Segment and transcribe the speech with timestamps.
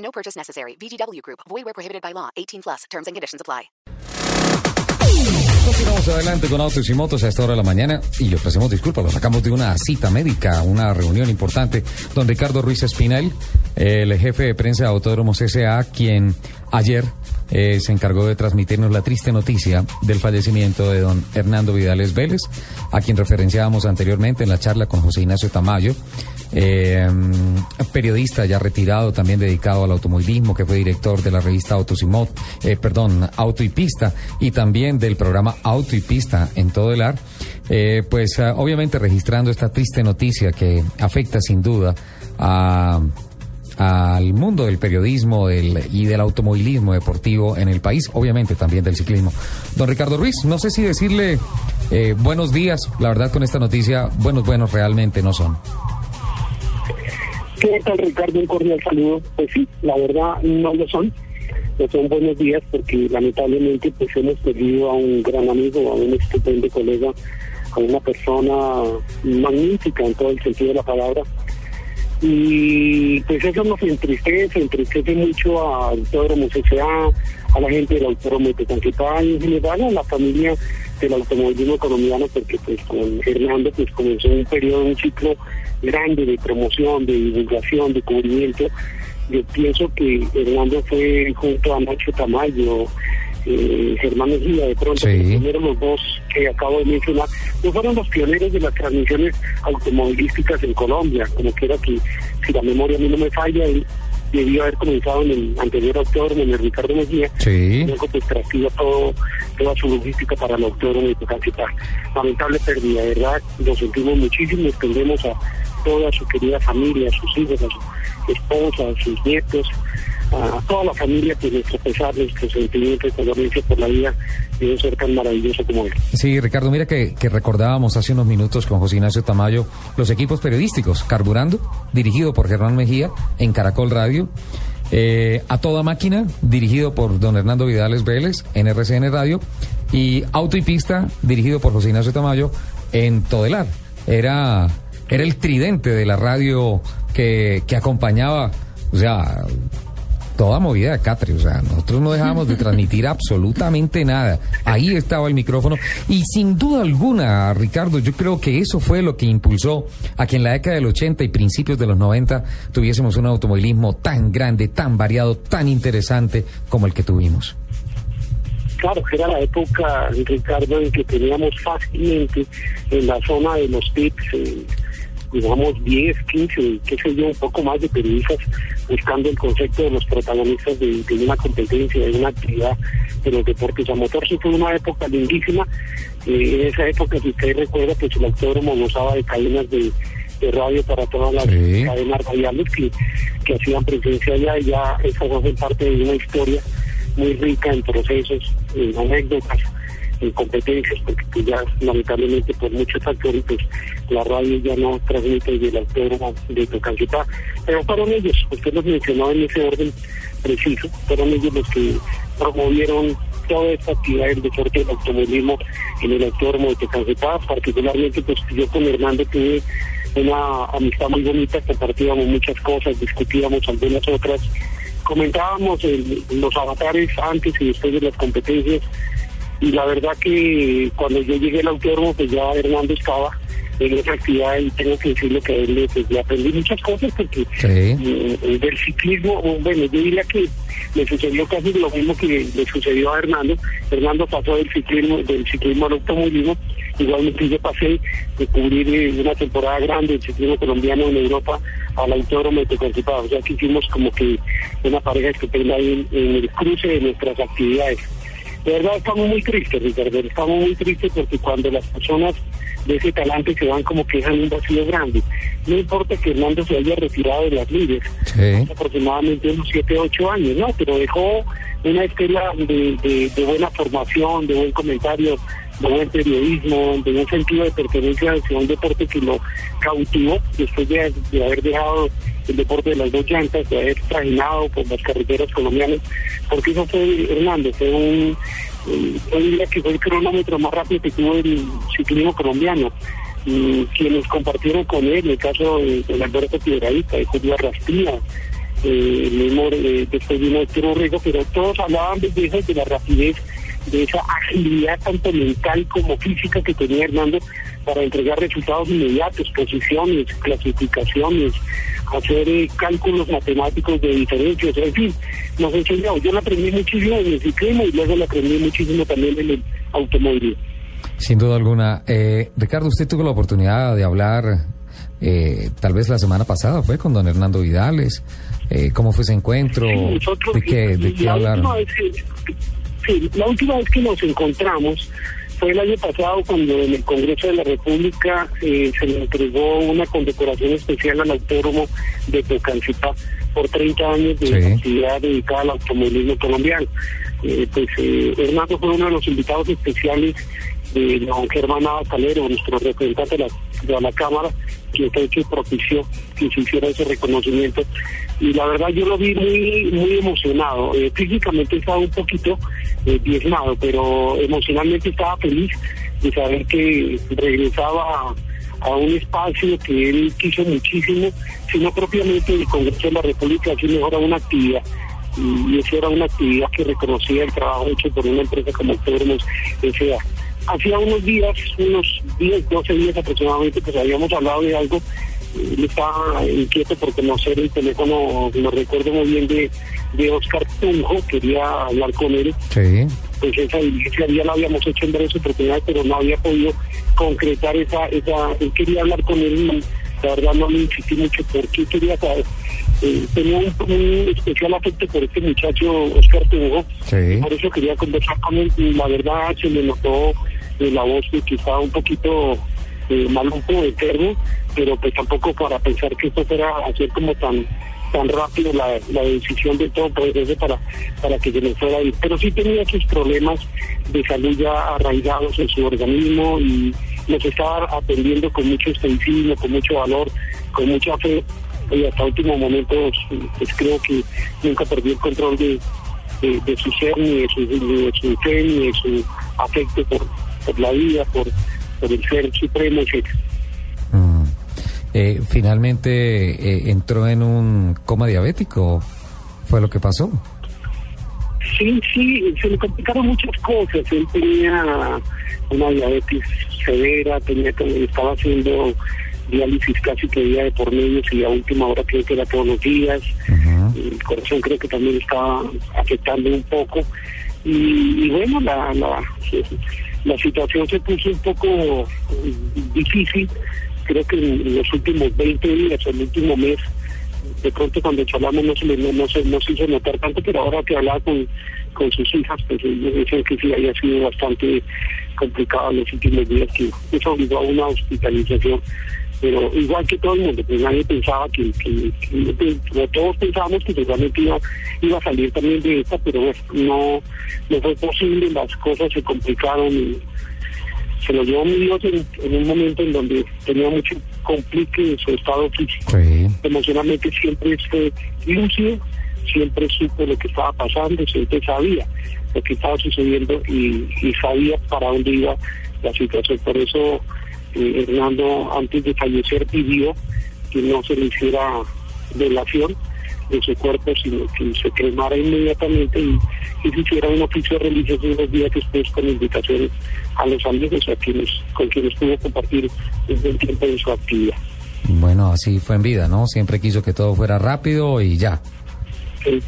[0.00, 0.76] No purchase necessary.
[0.76, 1.40] VGW Group.
[1.48, 2.28] Void where prohibited by law.
[2.36, 2.84] 18 plus.
[2.90, 3.70] Terms and conditions apply.
[5.64, 8.70] Continuamos adelante con autos y motos a esta hora de la mañana y le ofrecemos
[8.70, 13.30] disculpas, lo sacamos de una cita médica, una reunión importante, don Ricardo Ruiz Espinel,
[13.76, 16.34] el jefe de prensa de Autódromos S.A., quien
[16.72, 17.04] ayer
[17.50, 22.40] eh, se encargó de transmitirnos la triste noticia del fallecimiento de don Hernando Vidales Vélez,
[22.92, 25.94] a quien referenciábamos anteriormente en la charla con José Ignacio Tamayo,
[26.52, 27.08] eh,
[27.92, 32.06] periodista ya retirado, también dedicado al automovilismo, que fue director de la revista Autos y
[32.06, 32.28] Mod,
[32.64, 37.02] eh, perdón, Auto y Pista, y también del programa Auto y Pista en todo el
[37.02, 37.18] ar.
[37.68, 41.94] Eh, pues obviamente registrando esta triste noticia que afecta sin duda
[42.36, 43.00] a
[43.80, 48.94] al mundo del periodismo del, y del automovilismo deportivo en el país, obviamente también del
[48.94, 49.32] ciclismo.
[49.74, 51.38] Don Ricardo Ruiz, no sé si decirle
[51.90, 55.56] eh, buenos días, la verdad con esta noticia, buenos, buenos realmente no son.
[57.58, 58.38] ¿Qué tal Ricardo?
[58.40, 59.22] Un cordial saludo.
[59.36, 61.10] Pues sí, la verdad no lo son.
[61.78, 66.12] No son buenos días porque lamentablemente pues hemos perdido a un gran amigo, a un
[66.12, 67.10] estupendo colega,
[67.72, 68.54] a una persona
[69.24, 71.22] magnífica en todo el sentido de la palabra.
[72.22, 77.10] Y pues eso nos entristece, entristece mucho a Autódromo CCA,
[77.54, 78.16] a la gente del
[78.54, 80.54] Tetanquipá y en general a la familia
[81.00, 85.34] del automovilismo colombiano porque pues con Hernando pues comenzó un periodo, un ciclo
[85.82, 88.66] grande de promoción, de divulgación, de cubrimiento.
[89.30, 92.86] Yo pienso que Hernando fue junto a Nacho Tamayo,
[93.46, 95.38] eh, Germán Mejía, de pronto, Sí.
[95.40, 96.00] los dos
[96.32, 97.28] que acabo de mencionar,
[97.64, 101.98] no fueron los pioneros de las transmisiones automovilísticas en Colombia, como quiera que,
[102.46, 103.86] si la memoria a mí no me falla, él
[104.32, 107.84] debió haber comenzado en el anterior autódromo, en el Ricardo Mejía, Sí.
[107.84, 108.24] luego pues
[108.76, 109.12] todo,
[109.58, 111.64] toda su logística para el autódromo de Tocancipá.
[112.14, 115.32] Lamentable pérdida, de verdad, lo sentimos muchísimo, extendemos a
[115.84, 119.66] toda su querida familia, a sus hijos, a su esposa, a sus nietos,
[120.32, 124.14] a toda la familia, pues nuestro pesar, nuestro sentimiento de condolencia por la vida
[124.58, 125.92] de un ser tan maravilloso como él.
[126.12, 131.02] Sí, Ricardo, mira que, recordábamos hace unos minutos con José Ignacio Tamayo los equipos periodísticos,
[131.04, 131.60] Carburando,
[131.92, 134.28] dirigido por Germán Mejía en Caracol Radio,
[134.92, 139.40] eh, A Toda Máquina, dirigido por don Hernando Vidales Vélez en RCN Radio,
[139.92, 142.52] y Auto y Pista, dirigido por José Ignacio Tamayo
[142.92, 143.66] en Todelar.
[144.06, 144.68] Era,
[145.08, 146.80] era el tridente de la radio
[147.12, 148.50] que acompañaba,
[148.92, 149.44] o sea,
[150.36, 154.38] toda movida de Catri, o sea, nosotros no dejábamos de transmitir absolutamente nada.
[154.64, 155.76] Ahí estaba el micrófono
[156.08, 159.86] y sin duda alguna, Ricardo, yo creo que eso fue lo que impulsó
[160.16, 163.94] a que en la década del 80 y principios de los 90 tuviésemos un automovilismo
[163.94, 167.56] tan grande, tan variado, tan interesante como el que tuvimos.
[168.80, 172.46] Claro, que era la época, Ricardo, en que teníamos fácilmente
[172.90, 174.64] en la zona de los tips, eh,
[175.32, 178.38] digamos 10, 15, qué sé yo, un poco más de periodistas
[178.88, 182.76] buscando el concepto de los protagonistas de, de una competencia, de una actividad
[183.22, 184.26] de los deportes a motor.
[184.28, 185.66] Sí fue una época lindísima.
[186.26, 189.90] Eh, en esa época, si usted recuerda, pues el autódromo gozaba de cadenas de,
[190.40, 191.84] de radio para todas las Sí.
[191.84, 192.90] cadenas radiales que,
[193.44, 196.62] que hacían presencia allá y ya esas hacen parte de una historia
[197.16, 199.58] muy rica en procesos, en anécdotas,
[200.20, 203.58] en competencias, porque pues ya lamentablemente por muchos factores pues
[204.10, 207.26] la radio ya no transmite desde el autódromo de Tocancipá.
[207.66, 209.92] Pero fueron ellos, usted los mencionó en ese orden
[210.42, 211.94] preciso, fueron ellos los que
[212.38, 213.16] promovieron
[213.48, 215.58] toda esta actividad del deporte del automovilismo
[216.02, 219.62] en el autódromo de Tocancipá, particularmente pues yo con Hernando tuve
[220.16, 224.40] una amistad muy bonita, compartíamos muchas cosas, discutíamos algunas otras,
[225.04, 228.82] comentábamos el- los avatares antes y después de las competencias
[229.60, 233.30] y la verdad que cuando yo llegué al autódromo pues ya Hernando estaba
[233.78, 237.12] en esa actividad y tengo que decirle que a él pues, le aprendí muchas cosas
[237.16, 237.66] porque Sí.
[237.66, 240.46] eh, del ciclismo, bueno, yo diría que
[240.94, 243.56] le sucedió casi lo mismo que le sucedió a Hernando.
[243.90, 246.56] Hernando pasó del ciclismo, del ciclismo al automovilismo.
[246.98, 247.98] Igualmente yo pasé
[248.38, 251.58] de cubrir eh, una temporada grande del ciclismo colombiano en Europa
[251.96, 253.16] al autódromo de Tegucigalpa.
[253.22, 254.38] O sea que hicimos como que
[254.84, 257.98] una pareja estupenda ahí en, en el cruce de nuestras actividades.
[258.64, 262.34] De verdad estamos muy tristes, Ricardo, estamos muy tristes porque cuando las personas
[262.86, 265.22] de ese talante se van como que dejan un vacío grande.
[265.66, 268.70] No importa que Hernando se haya retirado de las Sí.
[268.70, 270.66] aproximadamente unos 7, 8 años, ¿no?
[270.78, 271.44] Pero dejó
[271.84, 275.36] una estela de, de- de buena formación, de buen comentario,
[275.88, 279.40] de periodismo, de un sentido de pertenencia hacia un deporte que lo
[279.80, 281.12] cautivó después de,
[281.44, 282.08] haber dejado
[282.48, 286.00] el deporte de las dos llantas, de haber trajinado por las carreteras colombianas,
[286.48, 288.36] porque eso fue Hernando, fue un,
[288.88, 291.64] eh, diría que fue el cronómetro más rápido que tuvo el
[291.96, 292.92] ciclismo colombiano.
[293.46, 298.20] Y quienes compartieron con él, en el caso de, de Alberto Piedradita, de Julio Arrastía,
[298.82, 302.84] eh, el mismo eh, después vino Héctor Urrego, pero todos hablaban de eso, de la
[302.84, 303.36] rapidez,
[303.90, 307.38] de esa agilidad tanto mental como física que tenía Hernando
[307.84, 311.52] para entregar resultados inmediatos, posiciones, clasificaciones,
[312.12, 315.14] hacer eh, cálculos matemáticos de diferencias, en fin,
[315.58, 316.16] nos enseñó.
[316.18, 319.62] Yo le aprendí muchísimo en el ciclismo y luego le aprendí muchísimo también en el
[319.92, 320.62] automovilismo.
[321.16, 322.02] Sin duda alguna.
[322.06, 324.66] Eh, Ricardo, usted tuvo la oportunidad de hablar,
[325.20, 328.22] eh, tal vez la semana pasada, fue con don Hernando Vidales.
[328.70, 329.86] Eh, ¿Cómo fue ese encuentro?
[329.86, 331.66] Sí, nosotros, ¿De qué, de qué la hablaron?
[333.06, 335.10] Sí, la última vez que nos encontramos
[335.58, 339.78] fue el año pasado cuando en el Congreso de la República eh, se le entregó
[339.80, 341.86] una condecoración especial al autódromo
[342.28, 343.14] de Tocancipá
[343.54, 344.54] por 30 años de Sí.
[344.72, 346.86] actividad dedicada al automovilismo colombiano.
[347.42, 350.34] Eh, pues eh, Hernando fue uno de los invitados especiales
[350.94, 354.50] de don Germán Nava Calero, nuestro representante de la, Cámara,
[354.92, 356.04] que fue hecho propició
[356.36, 357.82] que se hiciera ese reconocimiento.
[358.40, 360.94] Y la verdad yo lo vi muy muy emocionado.
[360.94, 362.58] Eh, físicamente estaba un poquito
[363.06, 365.70] eh, diezmado, pero emocionalmente estaba feliz
[366.22, 368.34] de saber que regresaba
[368.80, 371.30] a, un espacio que él quiso muchísimo,
[371.70, 374.82] sino propiamente el Congreso de la República, así mejora una actividad
[375.36, 379.44] y eso era una actividad que reconocía el trabajo hecho por una empresa como Autódromos
[379.82, 380.18] S.A.
[380.72, 385.00] Hacía unos días, unos 10, 12 días aproximadamente, pues habíamos hablado de algo.
[385.56, 389.68] Él estaba inquieto por conocer el teléfono, lo recuerdo muy bien, de,
[390.12, 393.06] de Oscar Tunjo, quería hablar con él Sí.
[393.40, 396.72] pues esa diligencia ya la habíamos hecho en varias oportunidades, pero no había podido
[397.16, 399.82] concretar esa, esa, él quería hablar con él
[400.22, 402.44] y la verdad no me insistí mucho porque quería saber.
[403.02, 407.38] Eh, tenía un, un especial afecto por este muchacho Oscar Tugo, Sí.
[407.40, 410.32] por eso quería conversar con él y la verdad se le notó
[410.78, 412.58] la voz que estaba un poquito
[413.08, 414.34] eh, maluco, enfermo,
[414.74, 417.66] pero pues tampoco para pensar que esto fuera a ser como tan
[418.12, 420.76] tan rápido la, la decisión de todo proceso para,
[421.22, 422.12] para que se le fuera a ir.
[422.20, 423.60] Pero sí tenía sus problemas
[424.12, 426.92] de salud ya arraigados en su organismo y
[427.28, 430.28] nos estaba atendiendo con mucho estoicismo, con mucho valor,
[430.72, 431.44] con mucha fe
[431.90, 432.94] y hasta último momento
[433.58, 434.22] pues creo que
[434.62, 435.78] nunca perdió el control de,
[436.40, 439.24] de, de su ser, ni de su, ni de su fe, ni de su
[439.58, 440.26] afecto por,
[440.64, 441.46] por la vida, por,
[442.00, 443.26] por el ser supremo, etc.
[444.12, 444.44] Mm.
[445.12, 449.02] Eh, finalmente eh, entró en un coma diabético.
[449.66, 450.30] ¿Fue lo que pasó?
[451.78, 454.00] Sí, sí, se le complicaron muchas cosas.
[454.10, 455.20] Él tenía
[455.70, 456.40] una diabetes
[456.84, 458.92] severa, tenía estaba haciendo
[459.50, 462.66] diálisis casi que día de por medio y a última hora creo que era todos
[462.66, 463.22] los días.
[463.94, 465.62] El corazón creo que también estaba
[465.96, 467.00] afectando un poco.
[467.64, 469.22] Y, y bueno, la, la,
[470.24, 472.54] la situación se puso un poco eh,
[472.94, 473.48] difícil.
[474.04, 476.78] Creo que en los últimos 20 días, el último mes,
[477.62, 480.60] de pronto cuando charlamos no se, no, no se, no se hizo notar tanto, pero
[480.60, 481.46] ahora que hablaba con,
[481.92, 484.82] con sus hijas, pues ellos decían que sí había sido bastante
[485.36, 488.80] complicado en los últimos días, que eso obligó a una hospitalización.
[489.40, 494.40] Pero igual que todo el mundo, pues nadie pensaba que, que, todos pensábamos que realmente
[494.42, 494.58] iba,
[495.00, 497.22] iba a salir también de esta, pero bueno, no,
[497.70, 500.18] no fue posible, las cosas se complicaron y
[501.26, 505.18] se lo llevó mi Dios en, en un momento en donde tenía mucho complique en
[505.18, 506.46] su estado físico Sí.
[506.62, 508.12] emocionalmente siempre fue
[508.46, 508.98] lúcido,
[509.52, 512.06] siempre supo lo que estaba pasando, siempre sabía
[512.54, 515.56] lo que estaba sucediendo y, y sabía para dónde iba
[516.02, 516.58] la situación.
[516.58, 517.20] Por eso
[517.74, 520.14] eh, Hernando antes de fallecer pidió
[520.70, 521.80] que no se le hiciera
[522.34, 522.94] velación
[523.50, 526.38] de su cuerpo, sino que se cremara inmediatamente y,
[526.84, 529.90] y se hiciera un oficio religioso unos días después con invitaciones
[530.36, 532.90] a los amigos a quienes, con quienes pudo compartir
[533.26, 534.56] desde el tiempo de su actividad.
[535.08, 536.46] Bueno, así fue en vida, ¿no?
[536.46, 538.60] Siempre quiso que todo fuera rápido y ya.
[539.44, 539.60] Eh,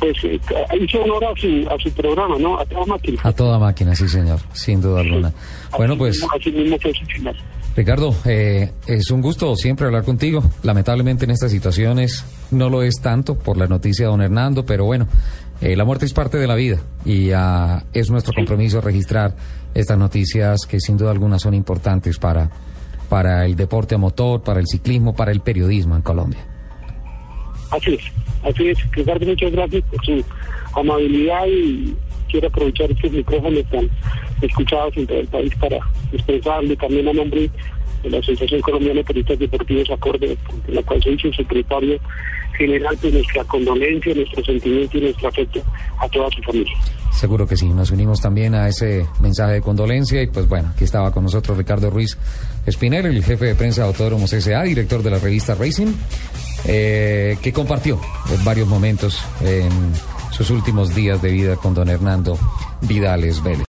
[0.00, 0.40] pues eh,
[0.80, 2.58] hizo honor a su, a su programa, ¿no?
[2.58, 3.20] A toda máquina.
[3.24, 5.32] A toda máquina, sí, señor, sin duda alguna.
[5.76, 7.36] Bueno, Así pues, mismo- Así mismo fue su final.
[7.76, 10.42] Ricardo, eh, es un gusto siempre hablar contigo.
[10.64, 14.84] Lamentablemente en estas situaciones no lo es tanto por la noticia de don Hernando, pero
[14.84, 15.06] bueno,
[15.60, 19.34] Eh, la muerte es parte de la vida y ah, es nuestro compromiso registrar
[19.74, 22.48] estas noticias que sin duda alguna son importantes para,
[23.08, 26.38] para el deporte a motor, para el ciclismo, para el periodismo en Colombia.
[27.70, 28.02] Así es,
[28.42, 28.92] así es.
[28.92, 30.24] Ricardo, muchas gracias por su
[30.74, 31.94] amabilidad y
[32.30, 33.90] quiero aprovechar estos micrófonos tan
[34.42, 35.78] escuchados en todo el país para
[36.12, 37.50] expresarle también a nombre
[38.02, 41.98] de la Asociación Colombiana de Periodistas Deportivos Acorde, de la cual soy su secretario
[42.56, 45.62] general, pues nuestra condolencia, nuestro sentimiento y nuestro afecto
[45.98, 46.74] a toda su familia.
[47.18, 50.84] Seguro que sí, nos unimos también a ese mensaje de condolencia y pues bueno, aquí
[50.84, 52.16] estaba con nosotros Ricardo Ruiz
[52.64, 55.92] Espinel, el jefe de prensa de Autódromos S.A., director de la revista Racing,
[56.64, 58.00] eh, que compartió
[58.32, 59.68] en varios momentos en
[60.30, 62.38] sus últimos días de vida con don Hernando
[62.82, 63.64] Vidales Vélez.